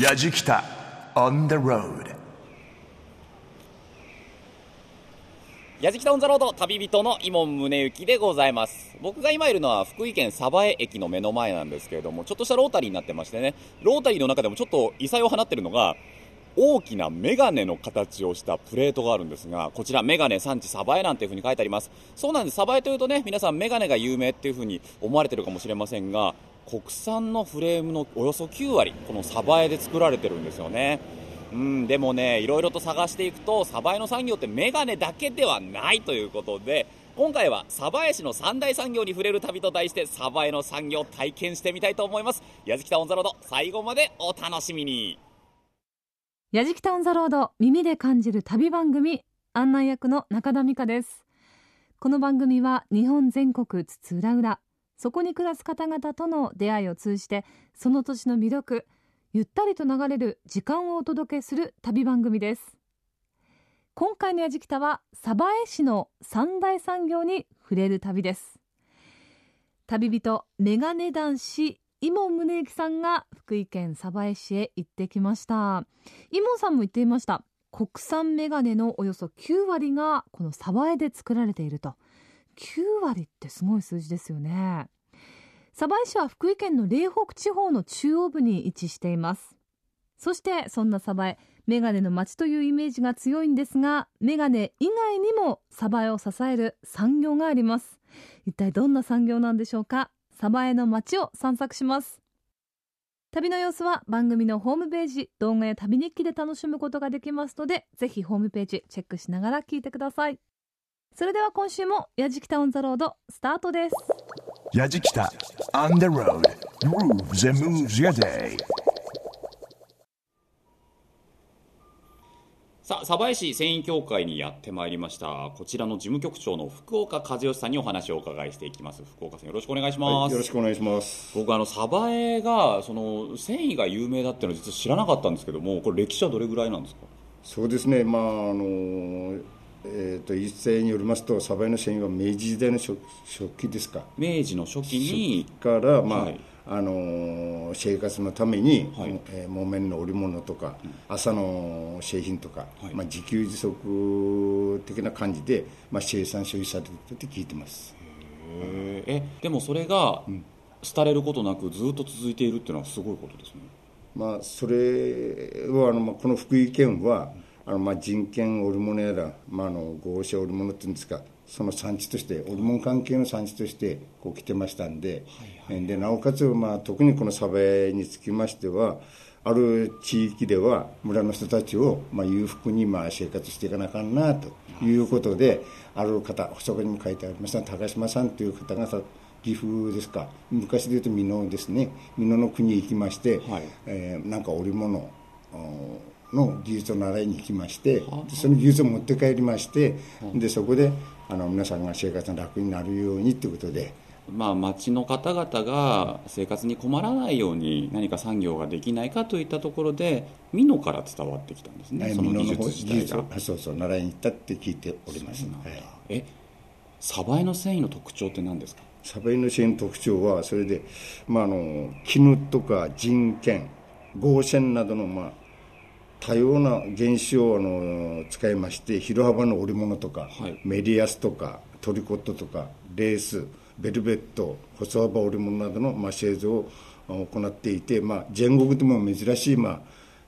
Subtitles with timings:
[0.00, 0.64] やじきた
[1.14, 2.16] on the road.
[5.82, 8.96] やじきたオンザロード旅人の伊門宗行でございます。
[9.02, 13.54] 僕が今いるのは福井県鯖江駅の目の前なんですけれどもちょっとしたロータリーになってましてね。
[13.82, 15.94] ロータリーの中でもちょっと異彩を放ってるのが
[16.56, 21.90] 大きなメガネの形をしたプレートがあるんですがこちらメガネ産地鯖江なんていう風に書いてあります。
[22.16, 26.34] そうなんです鯖江というとね皆さんメガネが有名っていう風に思われてるかもしれませんが
[26.70, 31.00] 国産のフレームのおよそ9割この鯖江で作られてるんですよね。
[31.52, 42.42] うんでもねいろいろと探していくと鯖江の産業ってメガネだけではないということで今回は鯖江市の三大産業に触れる旅と題して鯖江の産業を体験してみたいと思います。
[42.64, 45.18] 矢敷タオンザロード最後までお楽しみに。
[46.52, 51.24] やじきたオンザロード耳で感じる旅番組案内役の中田美香です。
[51.98, 54.60] この番組は日本全国津々浦々
[55.00, 58.86] そこに暮らす方々との出会いを通じてその土地の魅力
[59.32, 62.76] ゆったりと流れる時間をお届けする旅番組です。
[63.94, 68.60] 今回のやじきたは鯖江市の三大産業に触れる旅です。
[69.86, 75.86] 旅人メガネ男子伊門宗行さんが福井県鯖江市へ行ってきました。
[76.30, 77.42] 伊門さんも言っていました。
[77.72, 81.94] 国産メガネのおよそ9割がこの鯖江で作られていると。
[82.60, 84.88] 9割ってすごい数字ですよね。
[85.72, 89.56] 鯖江市は福井県の嶺北地方の中央部に位置しています。
[90.18, 97.98] そしてそんな鯖江メガネの街というイメージが強いんですがメガネ以外にも鯖江を支える産業があります。
[98.44, 100.10] 一体どんな産業なんでしょうか？
[100.38, 102.20] 鯖江の街を散策します。
[103.30, 110.40] 旅の様子は番組のホームページ動画や旅日記で楽しむことができますのでぜひホームページチェックしながら聞いてください。
[111.14, 113.96] それでは今週も「やじきた on the road」スタートです。
[114.72, 115.30] やじきた
[115.74, 116.40] on the road.
[116.82, 118.56] Grooves and moves your day.
[122.82, 125.50] さあ鯖江市繊維協会にやってまいりました。
[125.56, 129.02] こちらの事務局長の福岡和義さんにお話をお伺いしていきます。
[129.04, 131.36] 福岡さんよろしくお願いします、よろしくお願いします。
[131.36, 137.00] 僕あの鯖江がその繊維が有名だっていうのは実は知らなかったんですけどもこれ歴史はどれぐらいなんですか？
[137.42, 138.24] そうですね、まああ
[138.54, 139.38] の
[139.84, 146.40] えー、と一斉によりますと、鯖江の繊維は明治時代の初初期ですか、明治の初期にから、まあはい。
[146.66, 149.20] あの生活のために、はい。
[149.32, 150.76] えー木綿の織物とか、
[151.08, 152.94] 朝の製品とか、はい。
[152.94, 157.94] まあ、自給自足的な感じで、まあ、生産消費されてって聞いてます。
[158.62, 160.22] へえでもそれが
[160.94, 163.62] 廃れることなくずっと続いているっていうのはすごいことですね。
[164.14, 167.32] まあ、それはあの、まあ、この福井県は
[167.70, 175.24] あの、まあ、人権織物やら、まあ、あの合成織物っていうんですかその産地として織物関係の産地としてこう来てましたんで,、
[175.68, 178.98] でなおかつ、まあ、特にこの鯖江につきましては
[179.44, 184.52] ある地域では村の人たちを、まあ、裕福にまあ生活していかなあかんなと
[184.84, 185.62] いうことで
[185.94, 189.00] ある方そこにも書いてありました高島さんという方がさ
[189.42, 191.88] 岐阜ですか昔でいうと美濃ですね。
[192.18, 193.62] 美濃の国へ行きまして、はい。
[193.86, 195.10] えーなんか織物
[195.54, 195.98] お
[196.32, 198.04] の技術を習いに行きましてで
[198.34, 199.96] その技術を持って帰りまして
[200.34, 200.92] でそこで
[201.28, 203.92] あの皆さんが生活が楽になるようにということで。
[204.30, 210.24] まあ町の方々が生活に困らないように何か産業ができないかといったところで
[210.54, 213.24] 美濃から伝わってきたんですねその技術自体が。
[213.24, 215.70] をそうそう習いに行ったって聞いております、そうなんだ。
[215.70, 215.82] はい。
[216.10, 216.24] え
[217.00, 218.82] 鯖江の繊維の特徴って何ですか？
[219.02, 220.82] サバイの繊維の特徴はそれで、
[221.26, 223.68] まあ、あの絹とか人権
[224.18, 225.32] 合線などの、まあ、
[226.20, 230.60] 多様な原子をあの使いまして広幅の織物とか、はい。
[230.64, 233.46] メリアスとかトリコットとかレース
[233.78, 236.70] ベルベット細幅織物などの、まあ、製造を
[237.08, 239.80] 行っていて、まあ、全国でも珍しい、まあ、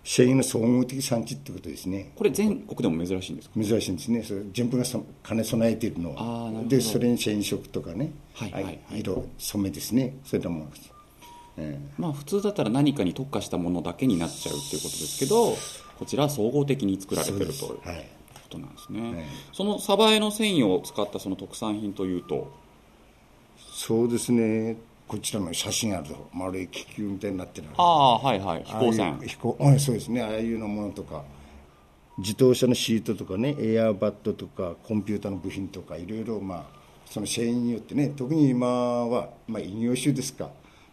[0.02, 2.10] 繊維の総合的産地ってことですね。
[2.16, 3.54] これ全国でも珍しいんですか？
[3.62, 4.22] 珍しいんですね。
[4.22, 8.80] それ全部がそ兼ね備えているのはでそれに染色とかね、はいはいはい。
[8.94, 10.16] 色染めですね。
[10.24, 10.90] そういったものです、
[11.58, 15.54] えまあ普通だったら何かに特化したものだけになっちゃうっていうことですけど
[16.02, 17.76] こちらは総合的に作られてるというこ
[18.48, 22.52] となんですね、えその鯖江の繊維を使ったその特産品というと？
[23.56, 24.78] そうですね。
[25.06, 28.64] こちらの写真あると丸い気球みたいになってるああはいはい。
[28.64, 29.12] 飛行船。
[29.20, 30.22] いう飛行あそうですね。
[30.22, 31.22] ああいうようなものとか
[32.18, 36.64] 自動車のシートとかねエアバットとかコンピューターの部品とかいろいろまあ
[37.06, 40.50] その繊維によってね特に今は、まあ、異業種ですか。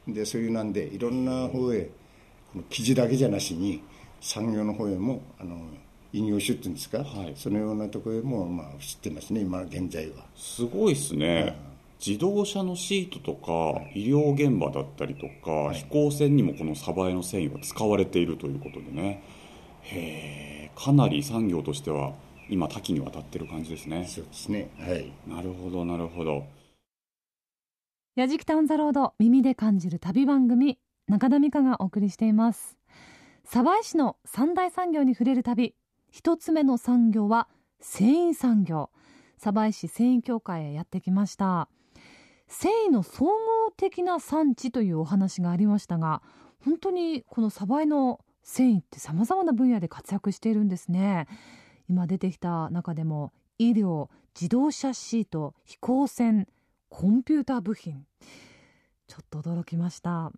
[0.07, 1.89] でそういうなんでいろんな方へ
[2.53, 3.81] この生地だけじゃなしに
[4.21, 5.57] 産業の方へもあの
[6.11, 7.33] 異業種っていうんですか、はい。
[7.35, 10.25] そのようなところへもまあ知ってますね今現在は。
[10.35, 11.55] すごいですね、
[12.05, 19.23] 自動車のシートとか医療現場だったりとか、飛行船にもこのサバエの繊維は使われているということでね。
[19.83, 22.13] へえかなり産業としては
[22.49, 24.05] 今多岐にわたってる感じですね。
[24.07, 24.69] そうですね。
[24.79, 25.11] はい。
[25.27, 26.45] なるほどなるほど。
[28.15, 30.77] やじきタウンザロード耳で感じる旅番組
[31.07, 32.78] 中田美香がお送りしています
[33.51, 35.73] 鯖江市の三大産業に触れる旅。
[36.11, 37.47] 一つ目の産業は
[37.81, 38.91] 繊維産業。
[39.39, 41.67] 鯖江市繊維協会へやってきました。
[42.47, 43.31] 繊維の総合
[43.75, 46.21] 的な産地というお話がありましたが
[46.63, 51.25] 本当にこの鯖江の繊維って様々な分野で活躍しているんですね。
[51.89, 56.47] 今出てきた中でも医療自動車シート飛行船
[56.89, 58.05] コンピューター部品。
[59.07, 60.31] ちょっと驚きました。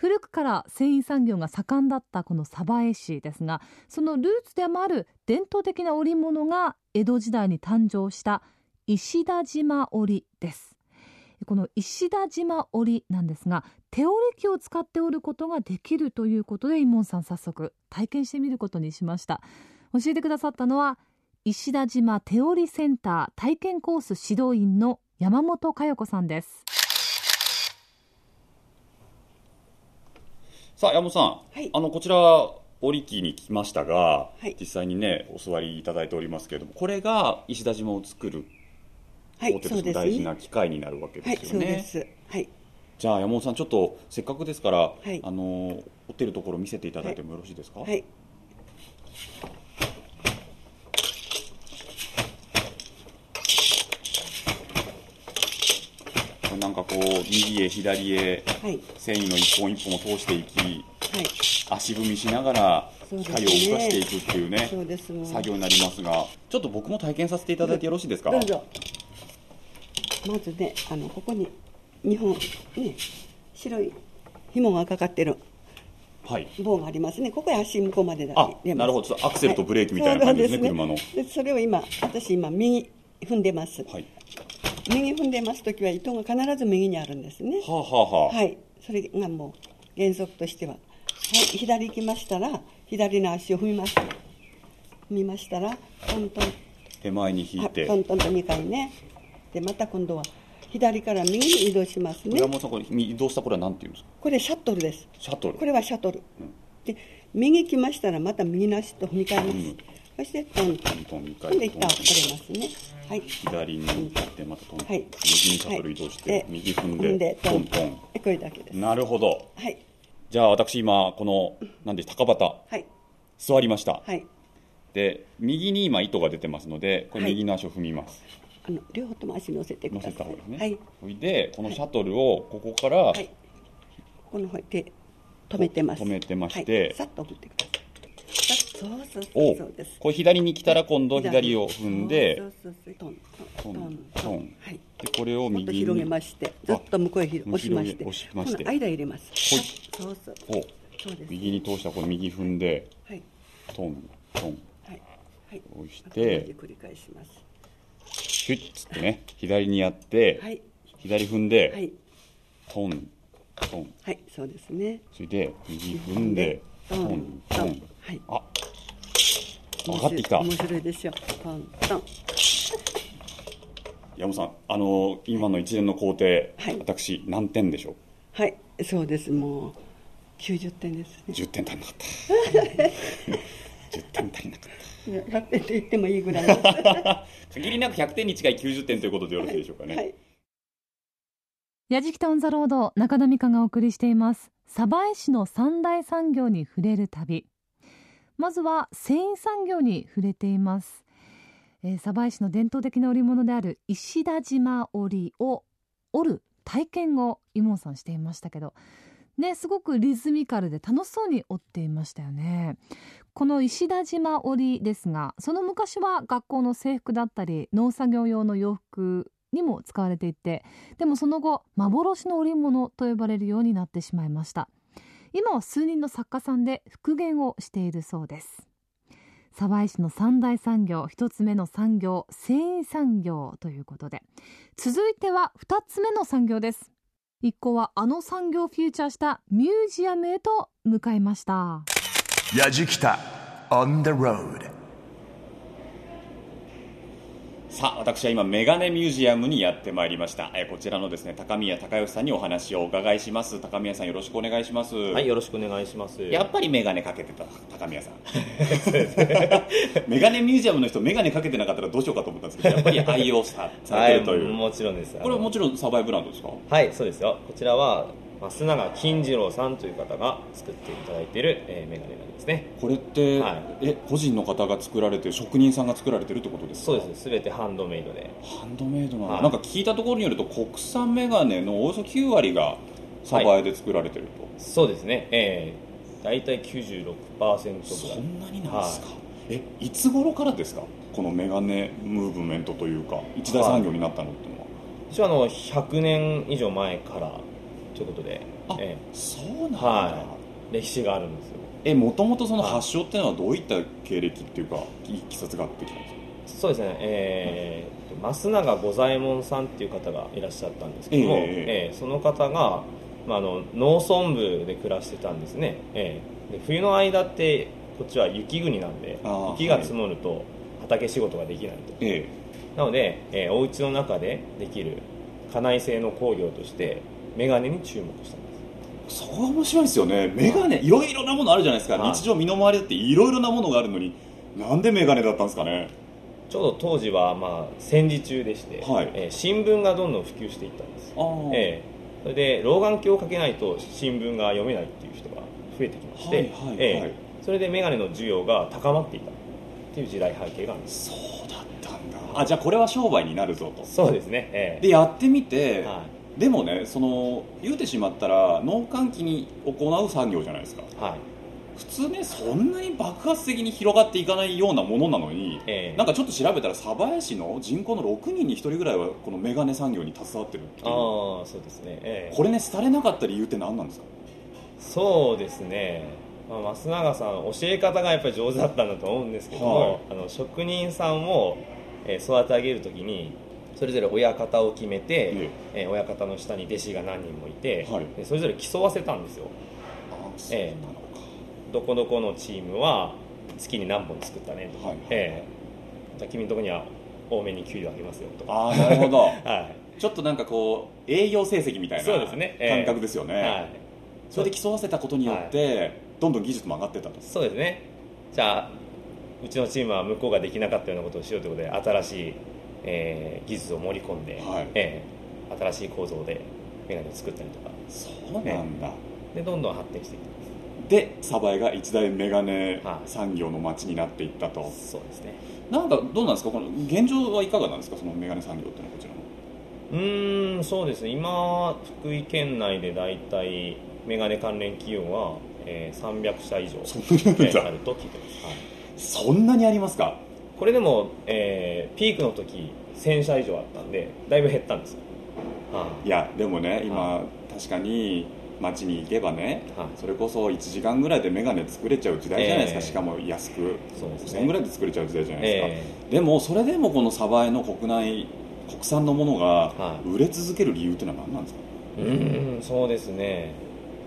[0.00, 8.40] 古くから繊維産業が盛んだったこの鯖江市ですがそのルーツでもある伝統的な織物が江戸時代に誕生した
[8.86, 10.74] 石田島織です。
[11.46, 19.42] この石田島織なんですが手織り機を使って織ることができるということでイモンさん早速体験してみることにしました。
[19.92, 20.98] 教えてくださったのは
[21.44, 26.64] 石田島手織センター体験コース指導員の山本佳代子さんです。
[30.80, 31.68] さあ山本さん、はい。
[31.74, 32.16] あのこちら
[32.80, 34.56] 織り機に来ましたが、はい。
[34.58, 38.46] 実際にねお座りいただいておりますけれどもこれが石田島を作る
[39.38, 39.98] はい、工程としてそうです。
[39.98, 40.04] ね。
[40.06, 41.84] 大事な機械になるわけですよね。
[42.28, 42.48] はい、
[42.98, 45.20] じゃあ山本さんちょっとせっかくですから、い。
[45.22, 48.06] あの織ってるところ見せていただいてもよろしいですか、はい、こ
[56.52, 61.24] れなんかこう右へ左へはい、繊維の一本一本を通していきはい、
[61.70, 68.30] 足踏みしながら機械を動かしていくっていうねそうですもん作業になりますがちょっと僕も体験させていただいてよろしいですか？
[68.30, 68.38] ま
[70.38, 71.48] ずね、あのここに
[72.04, 72.34] 日本
[72.76, 72.94] ね
[73.54, 73.92] 白い
[74.52, 75.36] 紐がかかってる
[76.24, 76.46] はい。
[76.62, 77.30] 棒がありますね。
[77.30, 79.16] ここへ足向こうまでだあなるほど。
[79.26, 82.90] アクセルとブレーキみたいな感じですねはいそうなんででそれを今私今右
[83.22, 83.82] 踏んでます。
[83.82, 84.04] はい
[84.92, 87.60] 右踏んでます時は糸が必ず右にあるんですね。
[87.66, 90.78] はあはあはい、それがもう原則としては、は
[91.32, 93.94] い、左行きましたら左の足を踏みます。
[93.94, 94.04] 踏
[95.10, 95.76] みましたら
[96.08, 96.44] トントン。
[97.02, 98.92] 手前に引いあてトントンと2回ね。
[99.52, 100.22] でまた今度は
[100.70, 102.38] 左から右に移動しますね。
[102.38, 104.10] 山本さんこれ移動したこれは何て言うんですか？
[104.20, 105.08] これシャトルです。
[105.18, 105.58] シャトル。
[105.58, 106.22] これはシャトル、
[106.84, 106.96] で
[107.32, 109.76] 右来ましたらまた右の足と踏み替えます、うん
[110.20, 112.68] そしてトントントン回で一旦折れますね
[113.08, 119.78] はい左に行ってまたトントン、はい右にシャトル移動して、はい右踏んでトントンこれだけですなるほどはい
[120.28, 122.84] じゃあ私今この何で高畑はい
[123.38, 124.26] 座りました、はい
[124.92, 128.24] で右に今糸が出てますのでこれ右の足を踏みます、
[128.68, 133.30] あの両方とも足乗せてください乗せた方がいいですね、はいそれでこのシャトルをここから、はい。
[134.32, 134.92] この方手
[135.48, 136.02] 止めてます。
[136.02, 138.59] 止めてまして、さっと振ってください。
[138.80, 139.72] そうそうそおう。
[139.98, 143.16] これ左に来たら今度左を踏んでそうそうそうトン
[143.62, 144.80] トントンはい。
[144.98, 149.30] でこれを右に広げまして、ずっと向こうへ押しまして、押しまして間入れます。
[149.30, 149.60] ほい
[150.04, 151.30] そうそうおそうです。
[151.30, 153.22] 右に通したこの右踏んではい
[153.74, 155.02] トントンはい
[155.50, 155.62] はい。
[155.76, 157.30] 押して繰り返します。
[158.12, 160.60] シュッつってね左にやって、はい
[160.98, 161.92] 左踏んで、はい
[162.68, 163.08] トン
[163.56, 165.00] トンはいそうですね。
[165.12, 168.20] それで右踏んでトントンはい。
[168.28, 168.42] あ
[169.86, 170.40] 上がってきた。
[170.40, 170.82] 面白い。
[170.82, 171.12] でしょ。
[171.42, 172.02] トントン。
[174.16, 176.78] 山本さんあの今の一連の工程、はい。
[176.78, 177.94] 私何点でしょう？
[178.32, 179.30] はいそうです。
[179.30, 179.72] もう
[180.38, 181.34] 90点ですね。
[181.34, 181.94] 10点足りなかっ
[183.90, 183.96] た。
[183.98, 184.70] 10点足りなかっ
[185.06, 186.46] いや100点と言ってもいいぐらい。
[187.52, 190.14] 限りなく100点に近い90点ということでよろしいでしょうかね、はい。
[191.88, 194.50] やじきたオンザロード中田美香がお送りしています。
[194.66, 197.46] 鯖江市の三大産業に触れる旅
[198.40, 201.04] まずは繊維産業に触れています、
[201.82, 205.62] えー、鯖江市の伝統的な織物である石田島織を
[206.14, 208.72] 織る体験をイモンさんしていましたけど
[209.36, 212.76] ねすごくリズミカルで楽しそうに織っていましたよね。
[213.34, 220.64] この石田島織ですがその昔は学校の制服だったり農作業用の洋服にも使われていて
[220.96, 224.68] でもその後幻の織物と呼ばれるようになってしまいました。
[225.32, 228.66] 今は数人の作家さんで復元をしているそうです。
[229.52, 234.22] 鯖江市の三大産業一つ目の産業繊維産業ということで
[234.76, 236.90] 続いては二つ目の産業です。
[237.42, 241.84] 一行はあの産業をフューチャーしたミュージアムへと向かいました。
[242.56, 243.18] 矢じきた
[243.70, 244.79] on the road.
[247.70, 256.20] さあ私は今メガネミュージアムにやってまいりました、えーこちらのですね高宮孝義さんにお話をお伺いします高宮さんよろしくお願いしますはい、よろしくお願いします。
[256.22, 257.44] やっぱりメガネかけてた
[257.78, 258.14] 高宮さん
[260.10, 265.14] メガネミュージアムの人メガネかけてなかったらどうしようかと思ったんですけどやっぱり愛用さされてるという、はい、もちろんです。
[265.16, 266.48] これはもちろんサバイブランドですか？
[266.68, 267.38] はい、そうですよ。
[267.46, 268.06] こちらは
[268.40, 272.66] 増永金次郎さんという方が作っていただいている、えーメガネなんですね。
[272.80, 276.86] これって、はいえ個人の方が作られてる職人さんが作られてるってことですか？
[276.86, 277.22] そうです。
[277.24, 278.30] すべてハンドメイドで。
[278.42, 282.76] ハンドメイドなの、はいなんか聞いたところによると国産メガネのおよそ9割が
[283.24, 284.30] サバエで作られてると、
[284.62, 285.28] そうですね。
[285.30, 287.84] えー、大体96%ぐらい。
[287.84, 289.06] そんなになんですか、
[289.50, 290.82] えいつ頃からですか？
[291.14, 294.66] このメガネムーブメントというか一大産業になったのっていうのは、
[295.10, 297.32] 一応あの100年以上前から
[298.00, 300.24] ということで、あ、えそうなんだ、ーは
[300.72, 301.56] い、歴史があるんですよ。
[301.84, 304.76] えもともとその発祥っていうのはどういった経歴っていうか
[305.06, 306.14] いきさつがあってきたんです
[306.54, 306.60] か？
[306.60, 312.82] そうですね、えーと、増永五左衛門さんっていう方がいらっしゃったんですけども、えええーその方が、
[313.26, 319.20] まあ、あの農村部で暮らしてたんですね、えーで冬の間ってこっちは雪国なんで
[319.52, 320.44] 雪が積もると
[320.80, 322.26] 畑仕事ができないと、え
[322.76, 324.98] なので、えーお家の中でできる
[325.52, 327.02] 家内製の工業として
[327.40, 329.16] メガネに注目したんです。
[329.20, 330.30] そこが面白いですよね。
[330.36, 330.90] メガネい。
[330.90, 332.12] ろいろなものあるじゃないですか、はい。
[332.12, 334.12] 日常身の回りだっていろいろなものがあるのに
[334.58, 335.88] なんでメガネだったんですかね。
[336.50, 339.10] ちょうど当時は、まあ、戦時中でして、はい。
[339.14, 341.14] えー新聞がどんどん普及していったんです。
[341.16, 341.50] あー。
[341.54, 341.82] ええ
[342.24, 345.36] それで老眼鏡をかけないと新聞が読めないっていう人が
[345.78, 346.76] 増えてきまして、はいはいはい。
[346.78, 349.32] ええそれで眼鏡の需要が高まっていたっ
[349.94, 351.08] ていう時代背景があるんです。
[351.08, 351.14] そ
[351.46, 352.18] うだったんだ。
[352.34, 353.82] あじゃあこれは商売になるぞと。
[353.86, 356.02] そうですね、ええでやってみて、は
[356.38, 360.82] でもねその言うてしまったら農閑期に行う産業じゃないですか。
[360.98, 361.18] はい。
[361.76, 365.96] 普通ねそんなに爆発的に広がっていかないようなものなのに、ええ。
[365.96, 370.86] なんかちょっと調べたら鯖江市の人口の6人に1人ぐらいはこのメガネ産業に携わってるっていう。
[370.88, 370.90] あ
[371.42, 372.36] あそうですね、ええ。
[372.36, 374.04] これね廃れなかった理由って何なんですか？
[374.78, 376.04] そうですね、
[376.48, 379.98] まあ、増永さん教え方がやっぱり上手だったんだと思うんですけども、はい。
[380.10, 381.56] あの職人さんを、
[382.06, 383.32] えー育て上げるときに
[383.80, 385.86] それぞれ親方を決めて、ええ。
[385.86, 388.04] ー親方の下に弟子が何人もいて、はい。
[388.14, 389.46] でそれぞれ競わせたんですよ。
[390.12, 390.76] あそうなのか、
[391.72, 393.14] どこどこのチームは
[393.56, 394.78] 月に何本作ったねと。
[394.80, 395.44] か、はいえ
[396.14, 396.18] え。
[396.18, 396.84] じゃあ君のとこには
[397.30, 398.44] 多めに給料あげますよと。
[398.44, 399.18] か、ああなるほど。
[399.48, 399.98] はい。
[399.98, 402.56] ちょっとなんかこう営業成績みたいなそうですね。
[402.58, 402.84] ええ。
[402.84, 403.68] 感覚ですよね、はい、
[404.28, 407.18] それで競わせたことによって、どんどん技術も上がってったと。
[407.22, 407.80] そうですね。
[408.34, 408.70] じゃあ
[409.42, 412.34] うちのチームは向こうができなかったようなことをしようということで新しい、
[412.84, 414.68] えー技術を盛り込んで、はい。
[414.74, 415.02] え
[415.50, 416.40] え新しい構造で
[416.88, 417.70] メガネを作ったりとか。
[417.88, 418.92] そうなんだ、
[419.34, 423.08] でどんどん発展していってまで鯖江が一大メガネはい。
[423.08, 425.34] 産業の街になっていったと、すそうですね。
[425.70, 426.50] なんかどうなんですか？
[426.50, 427.96] この現状はいかがなんですか？
[427.96, 429.20] そのメガネ産業っていうのはこちらの。
[429.92, 431.10] うーんそうですね。
[431.10, 438.54] 今福井県内で大体メガネ関連企業は、えー300社以上あると聞いてます、はい。
[438.96, 440.18] そんなにありますか？
[440.60, 444.92] これでも、えーピークの時1000社以上あったんでだいぶ減ったんです。
[444.92, 444.98] よ、
[445.72, 446.08] はい。
[446.08, 448.26] やでもね今、は確かに
[448.60, 449.88] 街に行けばね、はい。
[449.96, 452.86] それこそ1時間ぐらいでメガネ作れちゃう時代じゃないですか、ええ。
[452.86, 453.76] しかも安く。
[453.98, 454.40] そうですね。
[454.40, 455.66] 5000円ぐらいで作れちゃう時代じゃないですか、
[456.10, 458.26] えでもそれでもこの鯖江の国内
[458.68, 460.08] 国産のものがはい。
[460.08, 461.60] 売れ続ける理由っていうのは何なんですか、
[461.98, 463.52] うーんそうですね。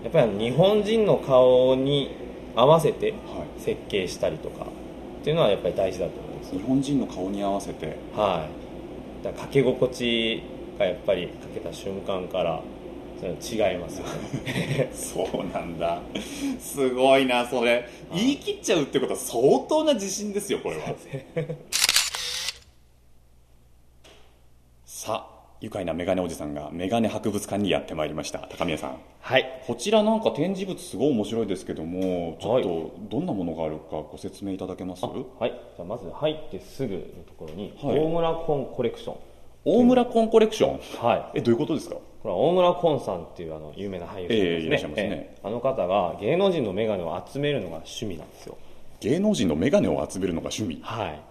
[0.04, 2.10] やっぱり日本人の顔に
[2.54, 4.66] 合わせては設計したりとか
[5.20, 7.96] っていうのはやっぱり大事だと思うんです日本人の顔に合わせて。
[8.14, 8.48] は
[9.22, 9.24] い。
[9.24, 10.42] だかけ心地
[10.78, 12.62] がやっぱりかけた瞬間から
[13.22, 14.06] 違いますよ
[14.44, 14.90] ね。
[14.94, 16.00] そうなんだ。
[16.60, 17.88] すごいなそれ。
[18.12, 20.94] 言い切っちゃうってことは相当な自信ですよこれは。
[24.84, 25.33] さあ
[25.64, 28.40] 愉快なメガネおじさんがメガネ博物館にやってまいりました。
[28.50, 28.98] 高宮さん。
[29.20, 29.62] はい。
[29.66, 32.62] こちらなんか展示物すごい面白いですけどもちょっはい。
[32.62, 35.06] とどんなものがあるかご説明いただけます？
[35.06, 35.50] あはい。
[35.74, 37.98] じゃあまず入ってすぐのところにはい。
[37.98, 39.16] 大村コンコレクション。
[39.64, 40.80] 大村コンコレクション？
[41.02, 41.38] はい。
[41.38, 41.94] えどういうことですか？
[41.94, 45.08] これは大村コンさんっていうあの有名な俳優さんですね、ええいらっしゃいますね。
[45.08, 48.58] ええあの方が芸能人の眼鏡を集めるのが趣味なんですよ。
[49.00, 50.82] 芸能人のメガネを集めるのが趣味。
[50.82, 51.22] はい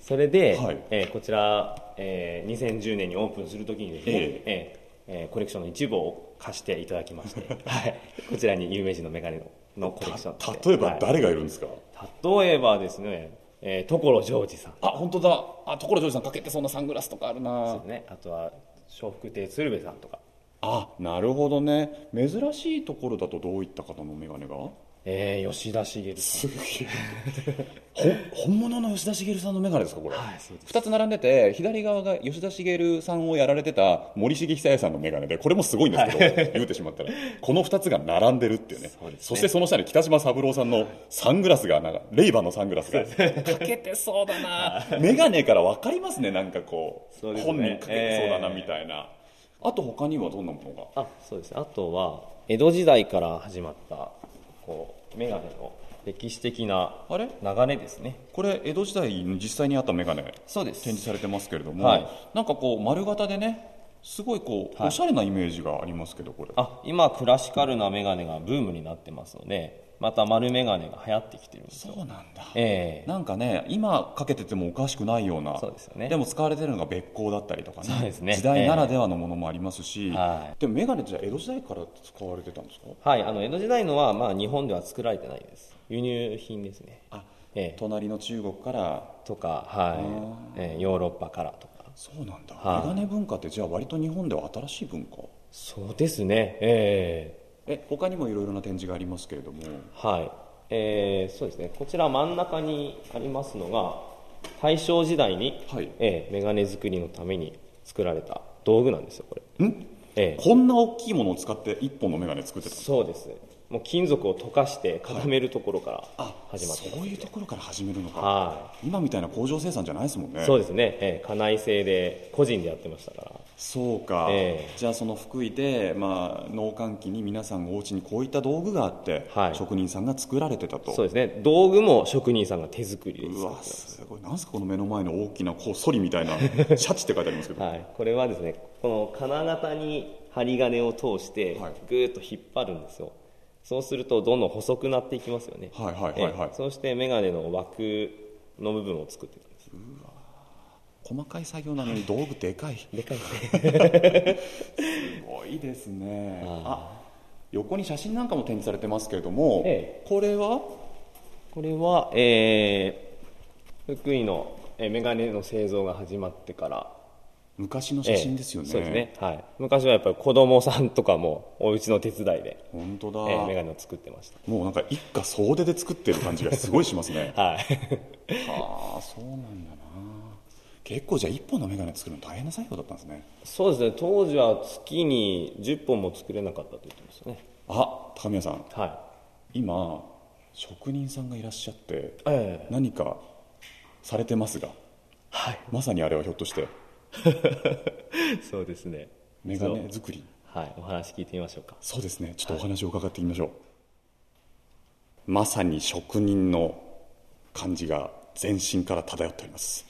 [0.00, 0.78] それで、はい。
[0.90, 4.42] えーこちら、えー2010年にオープンするときにですね、ええ。
[4.46, 4.76] え
[5.08, 7.94] えーコレクションの一部を貸していただきまして、 はい、
[8.30, 9.44] こちらに有名人のメガネの
[9.76, 10.68] のコレクション。
[10.68, 10.98] 例えばはい。
[11.00, 11.66] 誰がいるんですか、
[12.24, 13.30] 例えばですね、
[13.62, 14.74] えー所ジョージさん。
[14.80, 15.44] あ本当だ。
[15.66, 17.74] あ所ジョージさんかけてそうなサングラスとかあるな。
[17.74, 18.04] ですね。
[18.08, 18.52] あとは
[19.00, 20.18] 笑福亭鶴瓶さんとか。
[20.62, 22.08] あなるほどね。
[22.14, 24.56] 珍しいところだとどういった方のメガネが？
[25.12, 26.50] えー、吉田茂さん。
[27.94, 28.04] ほ
[28.46, 30.72] 本物の吉田茂さんの眼鏡ですかこれ、はいそうです。
[30.72, 38.86] 2つ並んでて左側が吉田茂さんをやられてた森重久彌さんの眼鏡でこれもすごいんですけど、言うてしまったらこの2つが並んでるっていうね。
[38.88, 39.16] ね。
[39.18, 44.86] そしてその下に北島三郎さんのサングラスがなんかレイバンのサングラスがかけてそうだな。
[45.00, 47.42] 眼鏡から分かりますねなんかこうね。
[47.42, 49.08] 本人かけてそうだなええみたいな、
[49.60, 51.02] あと他にはどんなものが？
[51.02, 51.50] あそうです。
[51.50, 54.12] ねあとは江戸時代から始まった
[54.64, 55.72] こう眼鏡の
[56.04, 57.28] 歴史的なあれ？
[57.42, 58.26] 流れですね。
[58.32, 60.84] これ江戸時代に実際にあった眼鏡そうです。
[60.84, 62.06] 展示されてますけれども、はい。
[62.34, 63.66] なんかこう丸型でね
[64.02, 64.88] すごいこう、はい。
[64.88, 66.52] おしゃれなイメージがありますけどこれ。
[66.56, 71.92] あ今クラシカルな眼鏡がブームになってますのでまた丸眼鏡が流行ってきてるんですよ。
[71.94, 72.42] そうなんだ。
[72.54, 73.08] ええ。
[73.08, 76.08] なんかね今かけててもおかしくないようなそうですよね。
[76.08, 78.34] でも使われてるのが別光だったりとかねそうですね。
[78.34, 83.10] 時代ならではのものもありますし、はいでも眼鏡ってじゃあ江戸時代から使われてたんですか？
[83.10, 85.76] はいあの江戸時代のは、まあ、日本では作られてないです。
[85.90, 87.02] 輸入品ですね。
[87.10, 87.22] あ
[87.54, 87.76] ええ。
[87.78, 89.02] 隣の中国から？
[89.26, 90.60] とか、はい。
[90.60, 91.84] ええヨーロッパからとか。
[91.94, 92.88] そうなんだ、はい。
[92.88, 95.16] 眼鏡文化ってじゃあ割と日本では新しい文化？
[95.50, 96.56] そうですね。
[96.60, 97.39] ええ
[97.88, 99.58] 他にもいろいろな展示がありますけれども。
[99.62, 100.30] えはい。
[100.70, 101.72] えーそうですね。
[101.78, 104.00] こちら真ん中にありますのが
[104.62, 105.90] 大正時代に、はい。
[105.98, 109.66] ええ眼鏡作りのために作られた道具なんですよこれ。
[109.66, 109.86] ん？
[110.16, 110.42] ええ。
[110.42, 112.80] こんな大きいものを使って一本の眼鏡作ってたの？
[112.82, 113.28] そうです。
[113.68, 120.42] もう金属を溶かして固めるところからあ始まってます、そういうところから始めるのか、は今みたいな工場生産じゃないですもんね。
[120.42, 124.78] いそうですね、ええ家内製で個人でやってましたからそうか、ええ。
[124.78, 129.54] じゃあその福井で、まあ、農閑期に皆さんお家にこういった道具があって、はい。
[129.54, 130.94] 職人さんが作られてたと。
[130.94, 131.42] そうですね。
[131.42, 134.22] 道具も職人さんが手作りでうわますすごい。
[134.22, 136.38] なんすかこの目の前の大きなこうソリみたいな
[136.74, 141.72] シャチって書いてありますけど、はい、これはですねこの金型に針金を通してはい。
[141.86, 143.12] ぐーっと引っ張るんですよ、
[143.62, 145.68] そうするとどんどん細くなっていきますよね。
[145.74, 146.32] はいはいはいはい。
[146.48, 146.54] ええ。
[146.54, 148.08] そうして眼鏡の枠
[148.58, 149.70] の部分を作ってたんです
[151.10, 152.76] 細かい作業なのに道具でかい。
[152.88, 154.40] すでかいですね
[155.26, 156.42] ごいですね。
[156.46, 157.00] ああ。
[157.50, 160.60] 横に写真なんかも展示されてますけれども、えこれは？
[161.50, 163.10] これは、えー
[163.92, 166.92] 福井のえ鏡の製造が始まってから。
[167.58, 177.34] 昔の写真ですよね、ええそうですね、はい、昔はやっぱり子供さんとかもお家の手伝いで、本当だ、え鏡を作ってましもうなんか一家総出で作ってる感じがすごいしますね。
[177.36, 177.56] た はい。
[178.48, 180.19] はあそうなんだな
[180.90, 183.24] 結構じゃあ一本の眼鏡作るの大変な作業だったんですね。
[183.44, 183.94] そうですね。
[183.96, 187.44] 当時は月に10本も作れなかったと言ってましたね。
[187.68, 188.64] あ高宮さん。
[188.72, 189.00] は
[189.54, 190.04] 今
[190.52, 192.66] 職人さんがいらっしゃっていええ。
[192.72, 193.16] 何か
[194.02, 194.68] されてますが？
[195.30, 195.60] はい。
[195.70, 196.66] まさにあれはひょっとして。
[198.50, 199.10] そうですね。
[199.44, 200.24] 眼鏡作り。
[200.46, 200.74] はい。
[200.76, 201.76] お話聞いてみましょうか。
[201.80, 202.34] そうですね。
[202.36, 203.52] ちょっとお話を伺ってみましょ
[205.28, 206.82] う、まさに職人の
[207.54, 209.86] 感じが全身から漂っております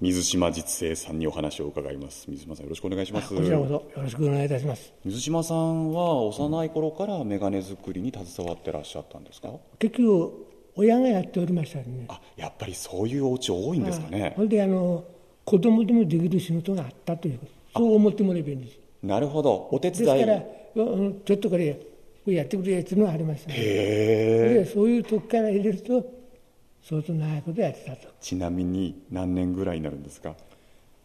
[0.00, 2.26] 水島実生さんにお話を伺います。
[2.28, 3.34] 水島さんよろしくお願いします。
[3.34, 4.92] こちらこそよろしくお願いいたします。
[5.04, 9.50] 水島さんは幼い頃から眼鏡作りに携わってらっしゃったんですか？
[9.80, 12.04] 結局、親がやっておりましたね。
[12.06, 14.34] あやっぱりそういうお家多いんですかね。
[14.36, 15.04] それであの
[15.44, 18.78] 子供でもできる仕事があったということ、そう思ってもらえばいいんです。
[19.02, 19.68] なるほど。
[19.72, 20.42] お手です伝いから、
[20.76, 21.76] うんちょっとこれ、
[22.26, 23.56] やってくれやっていうのがありましたね。
[23.56, 23.60] へ
[24.52, 26.17] えでそういうとこから入れると、
[26.88, 28.08] 相当長いことやってたと。
[28.20, 30.34] ちなみに何年ぐらいになるんですか？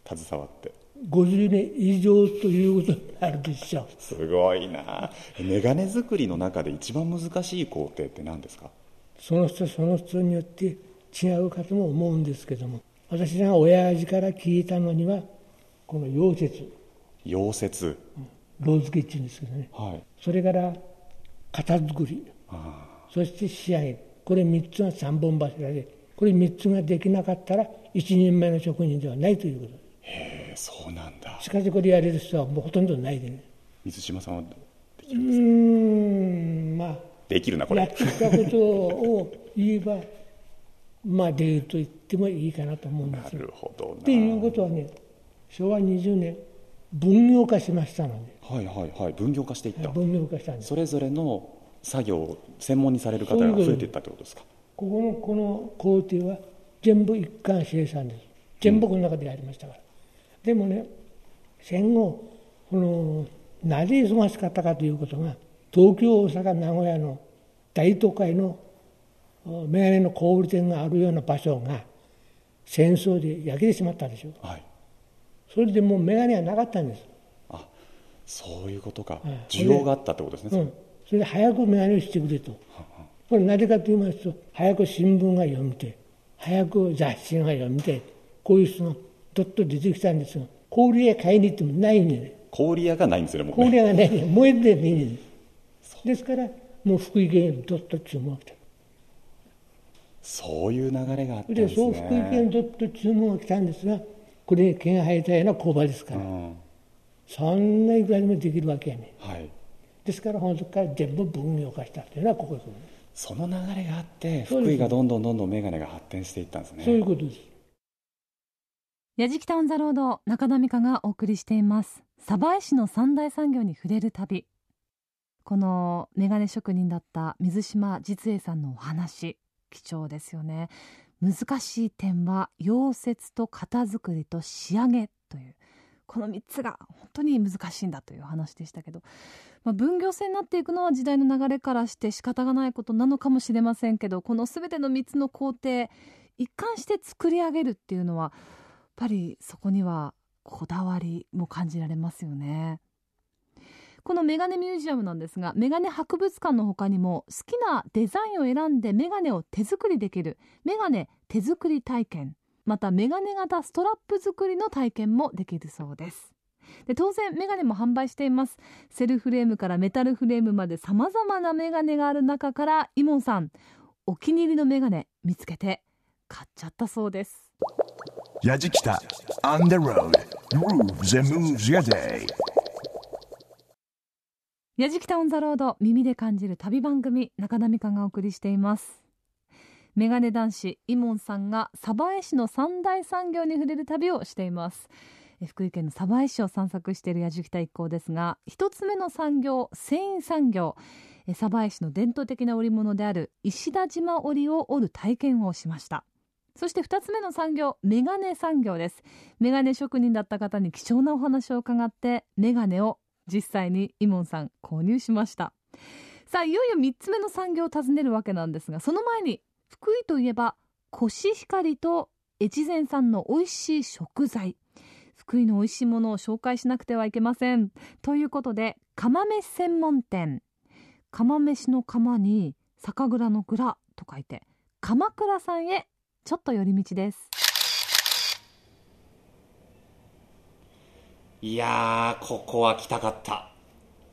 [0.06, 0.72] 携わって。
[1.10, 3.86] 50年以上ということになるでしょう。
[3.98, 5.10] すごいな。
[5.38, 8.70] 眼鏡作りの中で一番難しい工程って何ですか？
[9.18, 10.78] その人その人によって
[11.22, 15.20] 違うかとも思うんですけども、私が親父から聞いたのには、
[15.86, 16.66] この溶接、
[17.26, 17.98] 溶接。
[18.60, 19.68] ロー付けっていうんですけどね。
[19.72, 20.02] はい。
[20.18, 20.72] それから
[21.52, 22.24] 型作り、
[23.12, 31.44] そして仕上げ、これ3つが3本柱で、これ3つができなかったら、一人前の職人ではないということでへえそうなんだす。
[31.44, 33.42] しかしこれやれる人はもうほとんどないでね。
[33.84, 39.96] 水島さんはうーん、まできるなこあ、やっれてきたことを言えば、
[41.04, 43.40] まあ、できると言ってもいいかなと思うんですよ。
[43.40, 44.88] なるほどっていうことはね、
[45.48, 46.36] 昭和20年、
[46.92, 50.68] 分業化しましたので、なはいはいはい分業化していった分業化したんです。
[50.68, 51.53] それぞれの
[51.84, 54.42] 作業を専門にされる方が増えていったってことですか？
[54.74, 56.38] ここのこの工程は
[56.82, 58.20] 全部一貫生産です。
[58.60, 59.80] 全部この中でやりましたから。
[60.42, 60.86] でもね、
[61.60, 62.24] 戦後、
[62.70, 63.26] この、
[63.62, 65.36] なぜ忙しかったかということが、
[65.70, 67.20] 東京、大阪、名古屋の
[67.72, 68.58] 大都会の
[69.46, 71.82] おメガネの小売店があるような場所が
[72.64, 74.32] 戦争で焼けてしまったでしょ。
[74.46, 74.62] はい
[75.54, 77.06] それでもうメガネがなかったんです。
[77.50, 77.64] あ
[78.26, 80.72] そういうことかはい需要があったってことですね、うん。
[81.06, 82.52] それで早くメガネをしてくれと。
[83.28, 85.96] これなぜかと言いますと早く新聞が読みて
[86.36, 88.02] 早く雑誌が読みて
[88.42, 88.94] こういう人が
[89.32, 92.32] どっと出てきたんですが氷屋買いに行ってもないんでね。
[92.50, 93.64] 氷屋がないんですよねもうね。
[93.64, 95.22] 氷屋がないんで燃えてないんで
[95.82, 96.48] すですから
[96.84, 98.52] もう福井県にどっと注文が来た。
[100.22, 101.76] そういう流れがあったんでですね。
[101.76, 103.98] そう福井県にどっと注文が来たんですが
[104.44, 106.56] これ毛が生えたような工場ですから、うん。
[107.26, 109.14] そんないくらでもできるわけやね。
[109.18, 109.48] はい
[110.04, 112.72] ですから本当から全部分業化したというのはここですね。
[113.14, 116.84] その流れがあって福井がどんどんどんどんメガネが発展していったんですね。
[116.84, 117.40] そういうことです。
[119.16, 122.02] やじきたオンザロード中田美香がお送りしています。
[122.18, 124.46] 鯖江市の三大産業に触れる旅。
[125.44, 129.38] このメガネ職人だった水島実栄さんのお話。
[129.70, 130.68] 貴重ですよね。
[131.22, 135.54] 難しい点は溶接と型作りと仕上げという
[136.06, 139.02] この3つが本当に難しいんだという話でしたけど、
[139.64, 145.88] まあ、分業制になっていくのは時代の流れからして仕方がないことなのかもしれませんけどこの全ての3つの工程
[146.38, 148.32] 一貫して作り上げるっていうのはやっ
[148.96, 152.80] ぱりそこにはこだわりも感じられますよね。
[154.02, 162.36] このメガネミュージアムなんですがメガネ博物館の他にも好きなデザインを選んでメガネを手作りできるメガネ手作り体験。
[162.64, 166.32] またメガネ型ストラップ作りの体験もできるそうです。
[166.86, 168.56] で当然メガネも販売しています。
[168.90, 173.50] セルフレームからメタルフレームまで様々なメガネがある中からイモンさん
[174.06, 175.82] お気に入りのメガネ見つけて
[176.28, 177.52] 買っちゃったそうです。
[178.42, 178.98] Yajikita
[179.42, 180.12] on the road
[180.54, 182.26] grooves and moves your day.
[184.76, 189.03] やじきたオンザロード耳で感じる旅番組中田美香がお送りしています
[189.96, 194.88] メガネ男子イモンさんが鯖江市の三大産業に触れる旅をしています。
[195.46, 200.74] 福井県の鯖江市を散策しているやじきた一行ですが一つ目の産業繊維産業。
[201.32, 206.04] 鯖江市の伝統的な織物である石田島織を織る体験をしました。
[206.56, 209.00] そして2つ目の産業メガネ産業です。
[209.38, 212.98] メガネ職人だった方に貴重なお話を伺ってメガネを
[213.32, 215.52] 実際にイモンさん購入しました。
[216.26, 219.40] さあいよいよ3つ目の産業を訪ねるわけなんですがその前に
[219.74, 220.54] 福井といえば
[220.90, 222.08] コシヒカリと
[222.40, 224.56] 越前産の美味しい食材。
[225.16, 227.70] 福井の美味しいものを紹介しなくてはいけません。
[228.00, 230.42] ということで釜飯専門店。
[231.10, 234.42] 釜飯の釜に酒蔵の蔵と書いて
[234.80, 235.88] 鎌倉さんへ
[236.24, 237.28] ちょっと寄り道です。
[241.42, 243.50] いやーここは来たかった。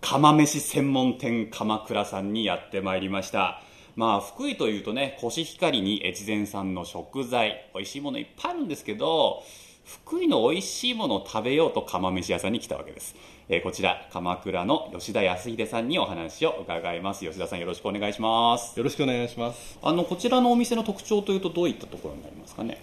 [0.02, 3.62] 釜飯専門店鎌倉さんにやってまいりました。
[3.96, 9.44] まあ福井というとねコシヒカリに越前産の食材美味しいものいっぱいあるんですけど
[9.84, 13.16] 福井の美味しいものを食べようと釜飯屋さんに来たわけです、
[13.50, 17.26] えーこちら鎌倉の吉田康秀さんにお話を伺います。
[17.26, 18.78] 吉田さんよろしくお願いします。
[18.78, 22.80] よろしくお願いします、あのこちらのお店の特徴というとどういったところになりますかね？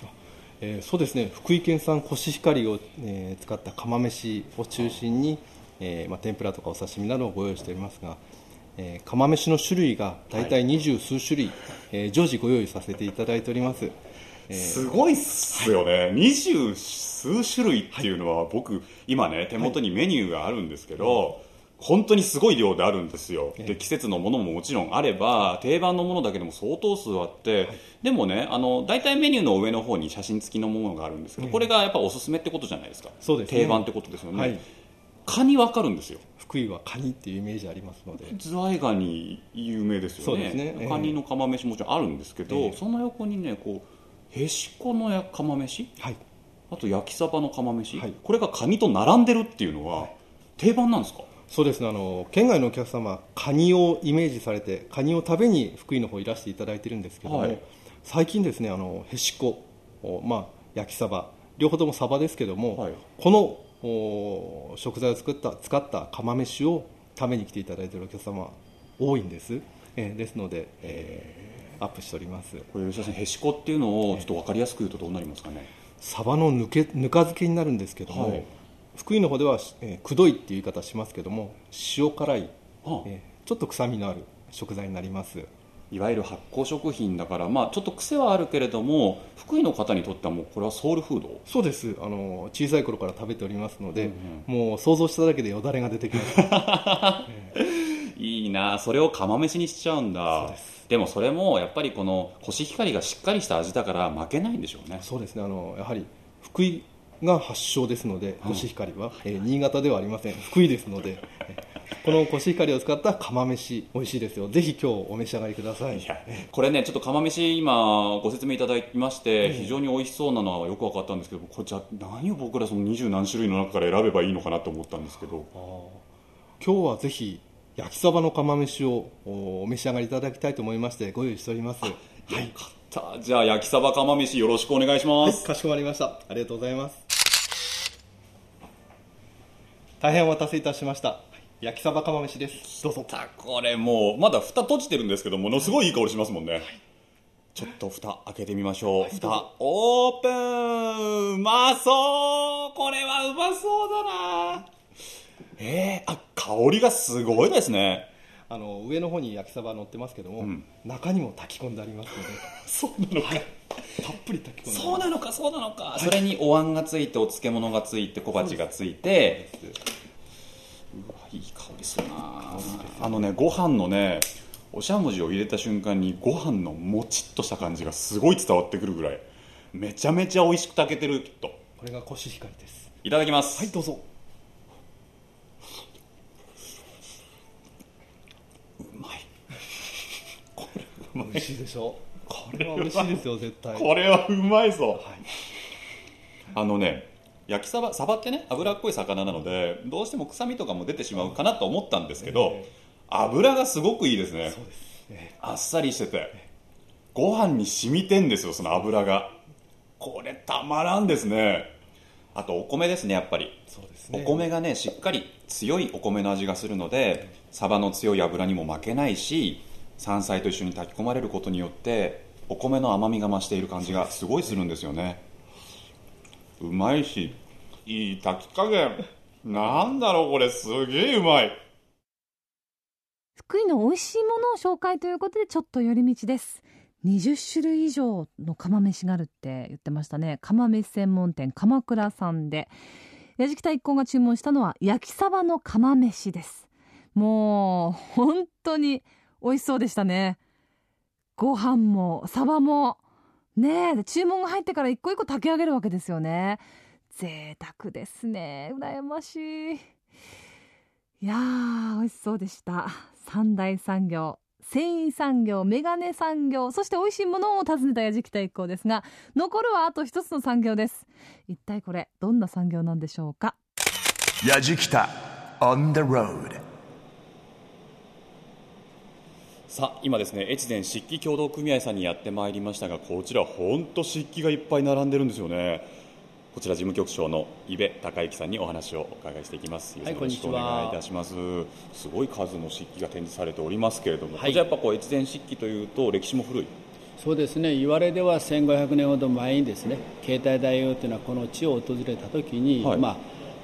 [0.61, 1.31] えーそうですね。
[1.33, 5.39] 福井県産コシヒカリを、えー使った釜飯を中心に、
[5.81, 8.19] えーまあ、天ぷらとかお刺身などをご用意しておりますが、
[8.79, 11.51] えー釜飯の種類が大体二十数種類、
[11.93, 13.91] えー常時ご用意させていただいております、
[14.49, 21.43] えーすごいっすよね、二十数種類っていうのは、僕、今ね、手元にメニューがあるんですけど、
[21.79, 27.69] 本当にすごい量であるんですよ、で季節のものももちろんあれば、定番のものだけでも相当数あって、
[28.03, 33.61] でもね、あの大体メニューの上の方に写真付きのものがあるんですけど、これがやっぱおすすめってことじゃないですか、そうですね。
[33.61, 34.59] 定番ってことですよね、はい。
[35.27, 38.25] カニわかるんですよ、福井はカニっていうイメージありますので。
[38.39, 40.25] ズワイガニ有名ですよね。
[40.25, 40.75] そうですね。
[40.81, 40.89] ええ。
[40.89, 42.73] カニの釜飯もちろんあるんですけど、ええ。
[42.73, 45.91] その横にねこうへしこのや釜飯？
[46.01, 46.17] はい。
[46.71, 48.15] あと焼きサバの釜飯、はい。
[48.23, 50.09] これがカニと並んでるっていうのは
[50.57, 51.21] 定番なんですか？
[51.49, 51.89] そうですね。
[51.89, 57.59] あの県外のお客様カニをイメージされてカニを食べに福井の方いらしていただいてるんですけども、はい。
[58.05, 59.67] 最近ですねあのへしこ、
[60.03, 62.95] おまあ、焼きサバ両方ともサバですけども、はい。
[63.19, 66.87] このお食材を作った使った釜飯を
[67.17, 68.53] 食べに来ていただいているお客様
[68.99, 69.61] 多いんです、
[69.97, 71.49] えーですので、えー
[71.81, 72.57] アップしております。
[72.73, 75.65] これ吉田さんへしこっていうのをちょっと分かりやすく言うとどうなりますかね？
[76.01, 78.45] サバのぬけぬか漬けになるんですけども、はい。
[78.97, 81.55] 福井の方では、えーくどいっていう言い方しますけども
[81.97, 82.51] 塩辛い、
[82.85, 83.03] あ。
[83.07, 85.39] えーちょっと臭みのある食材になります
[85.91, 91.41] いわゆる発酵食品だから、まあ、ちょっと癖はあるけれども福井の方にとってはもうこれはソウルフード？
[91.47, 91.97] そうです。
[92.01, 94.11] あの小さい頃から食べておりますので、
[94.49, 96.23] うんもう想像しただけでよだれが出てきま
[97.25, 97.33] す。
[98.21, 98.79] いいな。
[98.79, 100.51] それを釜飯にしちゃうんだ。
[100.89, 104.99] でもそれもやっぱりこのコシヒカリがしっかりした味だから負けないんでしょうね。
[105.03, 105.43] そうですね。
[105.43, 106.05] あのやはり
[106.43, 106.83] 福井
[107.23, 110.35] が発祥ですのでコシヒカリは、えー新潟ではありません。
[110.35, 114.49] 福井ですのでえーこのコシヒカリを使った釜飯美味しいですよ。
[114.49, 116.01] ぜひ今日お召し上がりください。
[116.51, 125.45] これねちょっと釜飯今ご説明いただきまして非常に美味しそうなのはよく分かったんですけどこれじゃあ何を僕らその二十何種類の中から選べばいいのかなと思ったんですけど。
[126.65, 127.41] 今日はぜひ
[127.77, 131.83] 焼きサバの釜飯をおお召し上がりいただきたいと思いましてご用意しております。
[131.85, 131.95] はい
[132.91, 136.07] さあじゃあ焼きサバ釜飯よろしくお願いします、かしこまりました。
[136.07, 137.08] ありがとうございます
[140.01, 141.19] 大変お待たせいたしました。
[141.61, 142.85] 焼きサバ釜飯です。
[142.85, 143.05] どうぞ。
[143.37, 146.63] これもうまだ蓋閉じてるんですけどものすごいいい香りしますもんね、
[147.53, 151.35] ちょっと蓋開けてみましょう、蓋オープン。
[151.35, 152.77] うまそう。
[152.77, 154.05] これはうまそうだ
[154.61, 154.67] な。
[155.59, 158.07] えー、あ香りがすごいですね
[158.51, 160.47] あの上の方に焼きサバ乗ってますけども、
[160.85, 162.29] 中にも炊き込んでありますので。
[162.67, 169.51] そうなのか、たっぷり炊き込んでそうなのかそうなのか、それにお椀がついてお漬物がついて小鉢がついて
[170.95, 172.09] うわいい香りする。
[172.09, 172.59] な
[173.03, 174.21] あのねご飯のね
[174.73, 179.21] おしゃもじを入れた瞬間にご飯のもちっとした感じがすごい伝わってくるぐらい
[179.73, 181.49] めちゃめちゃ美味しく炊けてるきっと。
[181.77, 182.91] これがコシヒカリです。
[183.05, 183.59] いただきます。
[183.59, 183.99] はいどうぞ
[191.25, 191.97] 美味しいでしょ？
[192.27, 193.79] これは美味しいですよ 絶対。
[193.79, 195.01] これはうまいぞ、
[196.55, 197.09] あのね
[197.47, 202.65] 焼きサバサバってね脂っこい魚なのでどうしても臭みとかも出てしまうかなと思ったんですけど、
[203.09, 204.53] 油がすごくいいですね。
[205.41, 206.31] あっさりしてて
[207.15, 209.31] ご飯に染みてんですよその油が。
[209.99, 211.65] これたまらんですね。
[212.35, 213.51] あとお米ですねやっぱり。
[214.13, 219.61] お米がねしっかり強いお米の味がするのでサバの強い油にも負けないし
[219.99, 225.23] 山菜と一緒に炊き込まれることによってお米の甘みが増している感じがすごいするんですよね。
[226.61, 227.35] うまいし
[227.85, 229.05] いい炊き加減。
[229.45, 230.51] なんだろうこれ。
[230.51, 231.53] すげえうまい。
[233.35, 236.63] 福井の美味しいものを紹介ということでちょっと寄り道です。
[237.05, 240.39] 20種類以上の釜飯があるって言ってましたね。
[240.41, 242.69] 釜飯専門店鎌倉さんで。
[243.37, 246.69] 矢敷太一行が注文したのは焼きサバの釜飯です。
[247.15, 249.03] もう本当に
[249.43, 250.39] 美味しそうでしたね。
[251.37, 252.99] ご飯もサバも
[253.57, 256.59] ねえ注文が入ってから一個一個炊き上げるわけですよね。
[257.11, 258.73] 贅沢ですね。
[258.77, 259.37] 羨まし
[259.73, 259.75] い。
[261.21, 262.89] いやー美味しそうでした。
[263.27, 269.03] 三大産業繊維産業メガネ産業そして美味しいものを訪ねた矢敷太一行ですが
[269.35, 271.07] 残るはあと一つの産業です。
[271.47, 273.55] 一体これどんな産業なんでしょうか
[274.45, 275.07] ？Yajikita
[275.61, 276.68] on the road.
[279.69, 285.87] さあ今ですね越前漆器協同組合さんにやってまいりましたがこちら本当漆器がいっぱい並んでるんですよね。
[286.55, 291.35] こちら事務局長の伊部孝之さんにお話をお伺いしていきます、はいよろしくおこんにちは願いいたします。
[291.93, 294.47] すごい数の漆器が展示されておりますけれども、はい。
[294.47, 296.67] こちらやっぱこう越前漆器というと歴史も古い。
[297.23, 297.77] そうですね。
[297.77, 302.99] 言われでは1500年ほど前にですね携帯大王というのはこの地を訪れた時に、はい。
[302.99, 303.17] まあ、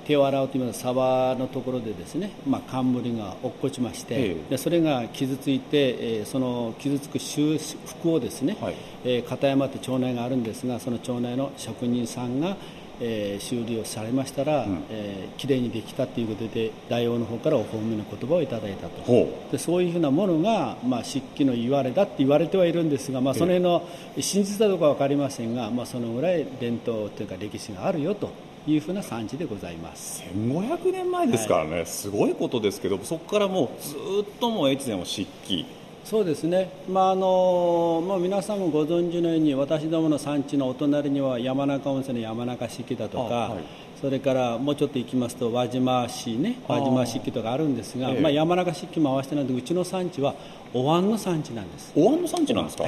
[0.07, 4.51] 手を洗うというサバのところでですね、まあ、冠が落っこちまして、ええ。
[4.51, 8.75] でそれが傷ついて、えーその傷つく修復をですね、はい。
[9.05, 12.57] えー片山って町内があるんですがその町内の職人さんが、
[13.01, 19.03] えー修理をされましたら、えーきれいにできたということで大王の方からお褒めの言葉をいただいたと。
[19.03, 23.89] ほでそういうふうなものが、まあ、漆器の言われだって言われてはいるんですが、まあ、その辺の
[24.21, 28.31] 真実かどうか分かりませんが、まあ、そのぐらい伝統というか歴史があるよと
[28.67, 30.23] いうふうな産地でございます。
[30.35, 33.99] 1500年前ですからね、すごいことですけどそこからもうずっ
[34.41, 35.67] ともう越前は漆器。
[36.05, 43.65] そうですね、まああのまあ、皆さんもご存知のように私どもの産地のお隣には山中温泉の山中漆器だとか、あはい。
[44.03, 46.59] それからもうちょっと行きますと輪島市ね。
[46.69, 48.21] 輪島漆器とかあるんですが、ええ。
[48.21, 50.35] まあ、山中漆器も合わせてなんでうちの産地は
[50.75, 51.91] お椀の産地なんです。
[51.97, 52.85] お椀の産地なんですか、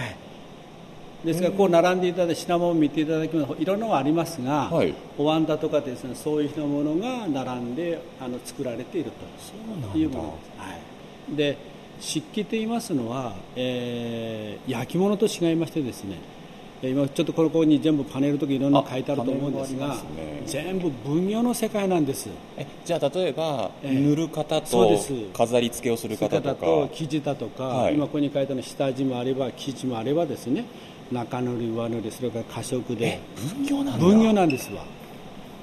[1.26, 4.94] ですからこう並んでいただいて品物を見ていただきますといろんなのがありますが、はい。
[5.18, 9.96] お椀だとかですねそういうふうなものが並んであの作られていると。
[9.98, 10.76] いうものです、は
[11.32, 11.58] い、で
[12.00, 16.16] 漆器と言いますのは、えー焼き物と違いましてですね
[16.82, 20.42] えー今ちょっとここに全部パネルとかいろんなの書いてあると思うんですがね。
[20.46, 22.28] 全部分業の世界なんです。
[22.56, 24.98] えじゃあ例えば、ええ塗る方と
[25.32, 26.54] 飾り付けをする方とか。
[26.54, 27.94] と生地だとか、はい。
[27.94, 30.64] 今ここに書いてある下地もあれば生地もあればですね
[31.12, 33.20] 中塗り上塗りそれから過色で。
[33.56, 34.04] 分業なんだ。
[34.04, 34.84] 分業なんですわ。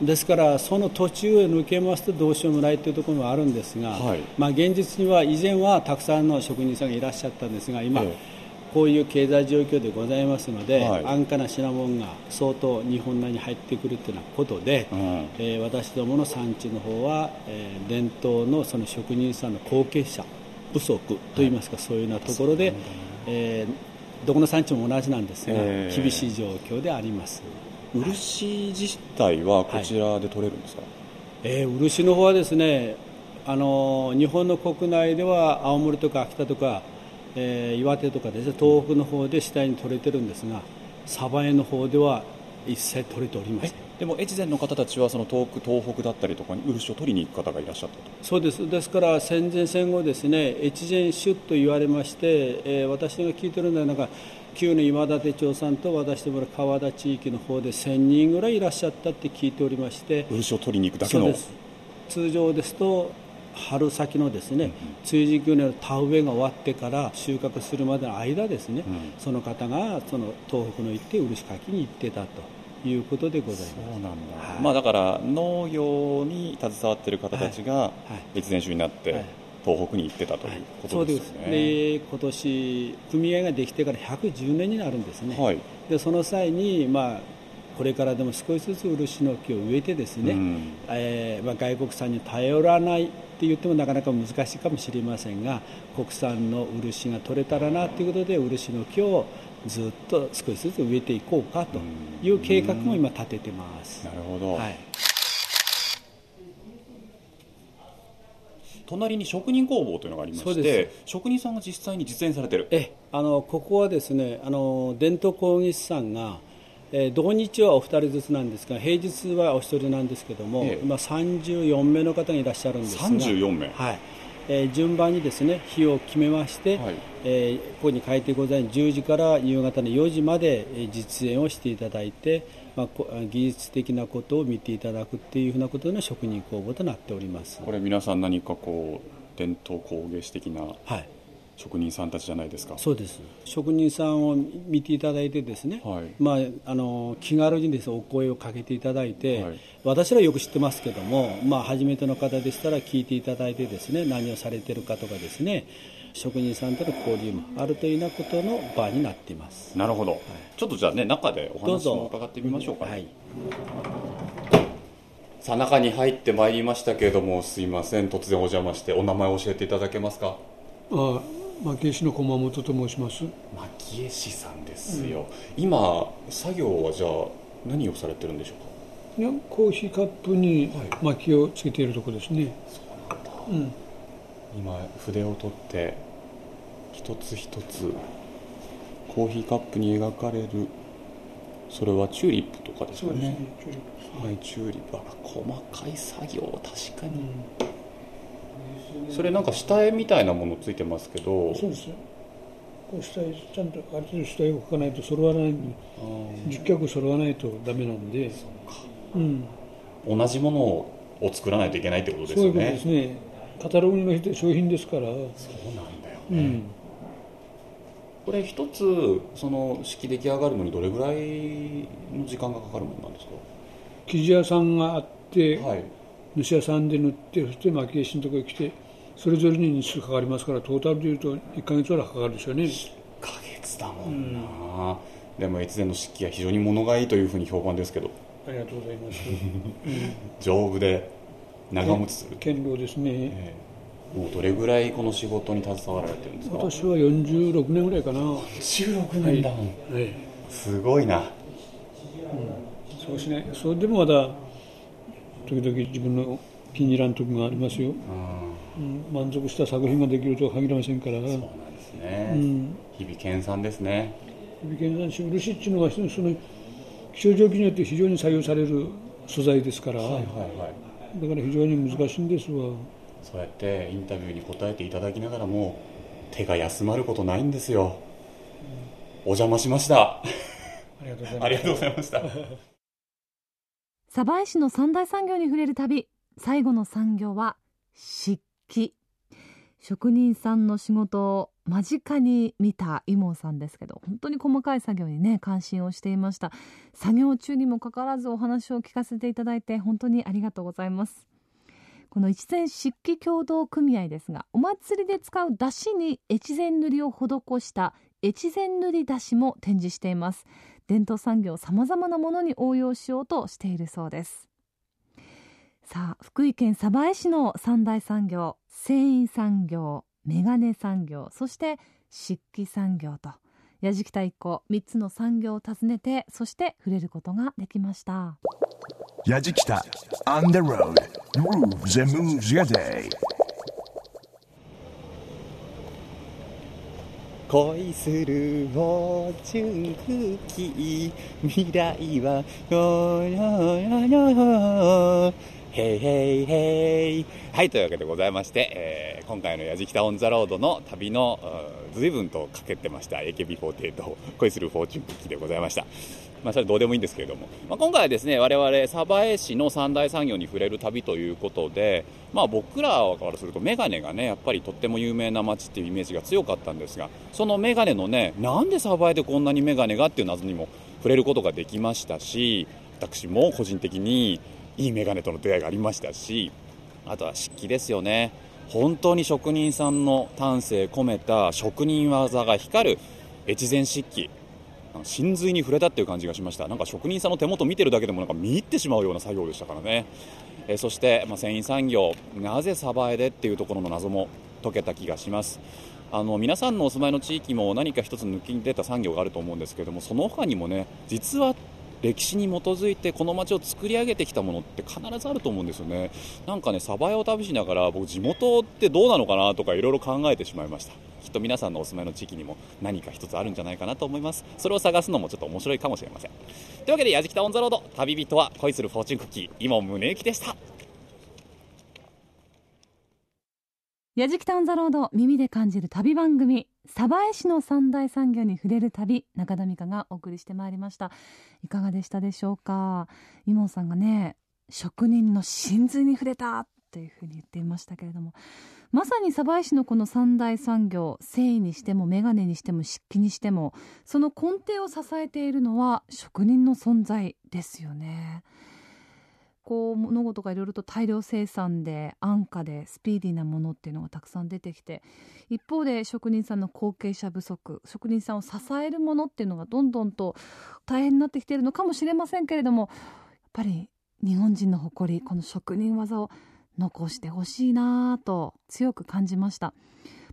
[0.01, 4.19] ですからその途中へ抜けますとどうしようもないというところもあるんですが、はい。
[4.37, 8.33] まあ、現実には以前はたくさんの職人さんがいらっしゃったんですが今、ええ。
[8.73, 11.05] こういう経済状況でございますので、はい。
[11.05, 14.99] 安価な品物が相当日本内に入ってくるというようなことで、うん。
[15.37, 20.25] えー私どもの産地の方は、えー伝統のその職人さんの後継者
[20.73, 22.73] 不足といいますか、そういうようなところで、
[23.27, 23.92] えー
[24.25, 27.41] どこの産地も同じなんですが、えー厳しい状況であります。
[27.93, 30.81] 漆自体はこちらで取れるんですか、
[31.43, 32.95] えー漆の方はですね、
[33.45, 36.81] あのー日本の国内では青森とか秋田とか、
[37.35, 40.61] えー岩手とかですね東北の方で次第に取れてるんですが
[41.05, 42.23] 鯖江の方では
[42.65, 43.71] 一切取れておりません
[44.03, 48.03] でも越前の方たちはその遠く東北だったりとかに漆を取りに行く方がいらっしゃったと。
[48.21, 48.69] そうです。
[48.69, 52.27] ですから戦前戦後ですね越前出と言われまして、
[52.65, 54.09] えー私が聞いてるのはなんか
[54.55, 61.33] 旧の今立町さんと私どもの川田地域の方で1000人ぐらいいらっしゃったって聞いておりまして漆を取りに行くだけの
[62.09, 63.09] 通常ですと
[63.55, 64.65] 春先のですね
[65.09, 68.83] 梅雨時期の田植えが終わってから収穫するまでの間ですね、
[69.17, 72.27] その方がその東北の行って漆かきに行ってたと
[72.89, 73.75] いうことでございます。
[73.75, 74.09] そうなんだ、
[74.61, 77.91] まあだから農業に携わっている方たちが
[78.35, 79.25] 越前種になって
[79.63, 85.59] 東北に行ってたということですよね、で今年組合ができてから110年になるんですね、はい。
[85.89, 87.19] でその際に、まあ、
[87.77, 90.61] これからでも少しずつ漆の木を植えてですね、うん。
[90.89, 93.07] えーまあ、外国産に頼らないっ
[93.39, 95.61] て言ってもなかなか難しいかもしれませんが
[95.95, 99.25] 国産の漆が取れたらなということで漆の木を
[99.67, 101.79] ずっと少しずつ植えていこうかと
[102.21, 104.05] いう計画も今立ててます。
[104.05, 104.77] なるほど、はい。
[108.85, 112.67] 隣に職人工房というのがありまして職人さんが実際に実演されてる。
[112.69, 116.39] えあのここはですねあの伝統工芸士さんが、
[116.91, 120.79] えー土日はお二人ずつなんですが平日はお一人なんですけども、ええ。
[120.83, 123.07] 今34名の方がいらっしゃるんですが。
[123.07, 123.69] 34名。
[123.69, 123.99] はい
[124.47, 137.61] えー順番にですね日を決めまして、はいえーここに書いてございます10時から夕方の4時までえー実演をしていただいて、まあ、こ技術的なことを見ていただくっていうふうなことの職人工房となっております。
[137.63, 141.09] これ皆さん何かこう伝統工芸士的なはい
[141.55, 142.75] 職人さんたちじゃないですか。
[142.77, 143.19] そうです。
[143.45, 146.15] 職人さんを見ていただいてですね、はい。
[146.19, 149.59] まあ、あの気軽にです、ね、お声をかけていただいて、はい。
[149.83, 155.67] 私らよく知ってますけども、まあ、初めての方でしたら聞いていただいてですね何をされてるかとかですね
[156.13, 159.77] 職人さんとの交流もあるというようなことの場になっています。
[159.77, 160.21] なるほど、
[160.57, 163.07] ちょっとじゃあね中でお話を伺ってみましょうか、はい。
[165.39, 168.09] さあ中に入ってまいりましたけれどもすいません。
[168.09, 170.37] 突然お邪魔してお名前教えていただけますか？
[170.91, 171.21] あ
[171.61, 173.23] 蒔絵師の駒本と申します。
[173.77, 177.09] 蒔絵師さんですよ、今作業はじゃあ
[177.65, 179.21] 何をされてるんでしょうか？
[179.21, 182.51] いやコーヒーカップに薪をつけているところですね、
[183.47, 183.71] うん、
[184.57, 185.95] 今筆を取って
[186.91, 187.93] 一つ一つ
[189.07, 190.49] コーヒーカップに描かれる。
[191.69, 193.35] それはチューリップとかですかね。
[193.59, 193.79] チューリッ
[194.21, 194.27] プ。
[194.27, 194.97] はいチューリップ。
[194.97, 197.31] あ細かい作業確かに、
[199.09, 201.53] それなんか下絵みたいなものついてますけど。
[201.55, 201.95] そうですよ
[202.91, 205.55] こう下絵ちゃんとある程度下絵を描かないと揃わない
[206.47, 208.31] 十脚揃わないとダメなんで。
[209.15, 209.43] うん、
[210.07, 210.91] 同じものを
[211.31, 213.15] 作らないといけないってことですそういうことですね。
[213.61, 215.03] カタログの商品ですから。
[215.03, 215.15] そう
[215.75, 216.63] なんだようん。
[218.25, 223.31] これ一つその式出来上がるのにどれぐらいの時間がかかるものなんですか？
[224.07, 225.83] 生地屋さんがあって、はい
[226.35, 228.71] 主屋さんで塗ってそして蒔絵師のところに来て
[229.15, 232.63] それぞれに日数かかりますからトータルでいうと1か月ぐらいかかるでしょうね。
[232.63, 232.91] 1
[233.21, 234.97] ヶ月だもんな、
[235.37, 238.09] でも越前の漆器は非常に物がいいというふうに評判ですけど。
[238.47, 239.19] ありがとうございます、
[240.41, 241.09] 丈夫で
[241.71, 243.53] 長持ちする、堅牢ですね、え
[244.15, 244.19] え。
[244.19, 246.57] もうどれぐらいこの仕事に携わられてるんですか？
[246.57, 248.19] 私は46年ぐらいかな。
[248.19, 250.07] 16年だもん、はい。
[250.49, 251.23] すごいな。
[253.05, 254.29] そうしないそれでもまだ
[255.47, 256.39] 時々自分の
[256.73, 257.93] 気に入らん時がありますよ、
[258.77, 261.19] うん、満足した作品ができるとは限りませんから。
[261.21, 261.39] そうなん
[261.75, 262.75] ですね、うん。
[262.97, 264.13] 日々研鑽ですね。
[264.63, 266.07] 美健山市漆っていうのはその
[267.13, 268.87] 気象条件によって非常に採用される
[269.27, 270.69] 素材ですから、はいはいは
[271.15, 271.21] い。
[271.21, 272.73] だから非常に難しいんですわ。
[273.21, 275.79] そうやってインタビューに答えていただきながらも
[276.31, 277.97] 手が休まることないんですよ。
[279.25, 280.21] お邪魔しました。
[281.01, 281.15] ありが
[281.61, 282.72] とうございました
[284.15, 286.07] 鯖江市の三大産業に触れる旅。
[286.37, 287.57] 最後の産業は
[287.95, 288.93] 漆器。
[289.79, 296.51] 職人さんの仕事を間近に見たイモンさんですけど本当に細かい作業にね関心をしていました。
[296.93, 301.27] 作業中にもかかわらずお話を聞かせていただいて本当にありがとうございます。
[302.11, 310.45] この越前漆器協同組合ですがお祭りで使う出汁に越前塗りを施した越前塗り出しも展示しています。
[310.87, 314.49] 伝統産業さまざまなものに応用しようとしているそうです。
[315.85, 321.77] さあ福井県鯖江市の三大産業繊維産業メガネ産業そして
[322.09, 323.31] 漆器産業と
[323.81, 328.37] 矢敷太一行3つの産業を訪ねてそして触れることができました。
[329.25, 329.75] 矢敷太
[330.25, 330.95] On the road
[331.33, 333.09] grooves and moves your day.
[337.53, 341.11] 恋するフォーチュンクッキー
[341.47, 343.77] 未来はよよ
[344.07, 345.33] よよ
[345.71, 351.39] Hey Hey Hey はいというわけでございまして、えー、今回の「やじきたオン・ザ・ロード」の旅の
[351.93, 355.85] 随分とかけてました AKB48 恋するフォーチュンクッキーでございました。
[356.43, 370.67] まあ、それどうでもいいんですけれども、まあ、今回はですね我々鯖江市の三大産業に触れる旅ということで、まあ、僕らからするとメガネがねやっぱりとっても有名な街っていうイメージが強かったんですがそのメガネのねなんで鯖江でこんなにメガネがっていう謎にも
[370.97, 372.67] 触れることができましたし
[372.99, 374.39] 私も個人的に
[374.77, 376.51] いいメガネとの出会いがありましたし
[377.05, 378.31] あとは漆器ですよね。
[378.69, 382.99] 本当に職人さんの丹精込めた職人技が光る
[383.45, 384.29] 越前漆器。
[385.03, 386.67] 真髄に触れたっていう感じがしました。
[386.67, 390.05] なんか職人さんの手元見てるだけでもなんか見入ってしまうような作業でしたからね、
[390.67, 394.27] えそして、まあ、繊維産業なぜ鯖江でっていうところの謎も
[394.61, 395.59] 解けた気がします。
[396.11, 401.55] あの皆さんのお住まいの地域も何か一つ抜きに出た産業があると思うんですけどもその他にもね実は
[402.03, 406.11] 歴史に基づいてこの街を作り上げてきたものって必ずあると思うんですよね。
[406.45, 410.93] なんかねサバエを旅しながら僕地元ってどうなのかなとかいろいろ考えてしまいました。
[411.23, 414.43] きっと皆さんのお住まいの地域にも何か一つあるんじゃないかなと思います。
[414.57, 416.31] それを探すのもちょっと面白いかもしれません。
[416.31, 420.57] というわけでやじきたオンザロード旅人は恋するフォーチュンクッキー今宗行でした。
[424.15, 431.09] やじきたオンザロード耳で感じる旅番組鯖江市の三大産業に触れる旅中田美香がお送りしてまいりました
[431.63, 433.07] いかがでしたでしょうか？
[433.47, 434.35] イモンさんがね
[434.69, 438.33] 職人の真髄に触れたというふうに言っていましたけれども
[438.91, 443.73] まさに鯖江市のこの三大産業繊維にしても眼鏡にしても漆器にしても
[444.05, 448.43] その根底を支えているのは職人の存在ですよね。
[449.63, 455.01] こう物事がいろいろと大量生産で安価でスピーディーなものっていうのがたくさん出てきて
[455.49, 458.49] 一方で職人さんの後継者不足職人さんを支
[458.81, 460.35] えるものっていうのがどんどんと
[460.85, 463.89] 大変になってきているのかもしれませんけれどもやっぱり
[464.23, 466.29] 日本人の誇りこの職人技を
[466.77, 469.67] 残してほしいなと強く感じました。
[469.67, 469.71] や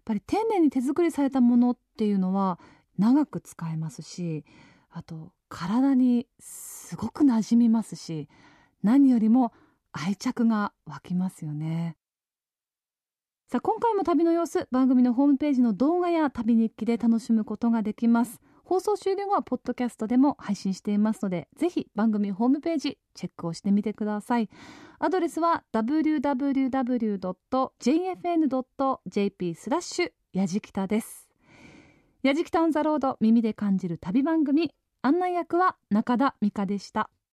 [0.01, 2.59] っぱり丁寧に手作りされたものっていうのは
[2.99, 4.45] 長く使えますし
[4.91, 8.28] あと体にすごく馴染みますし
[8.83, 9.53] 何よりも
[9.93, 11.97] 愛着が湧きますよね。
[13.49, 18.41] さあ今回も旅の様子番組のホームページの動画や旅日記で楽しむことができます。
[18.62, 24.49] 放送終了後はポッドキャストでも配信していますのでぜひ番組ホームページチェックをしてみてください。
[25.01, 26.35] アドレスは www.jfn.jp
[29.57, 31.28] スラッシュやじきたです。
[32.22, 34.72] やじきたオンザロード耳で感じる旅番組。
[35.03, 37.11] 案内役は中田美香でした。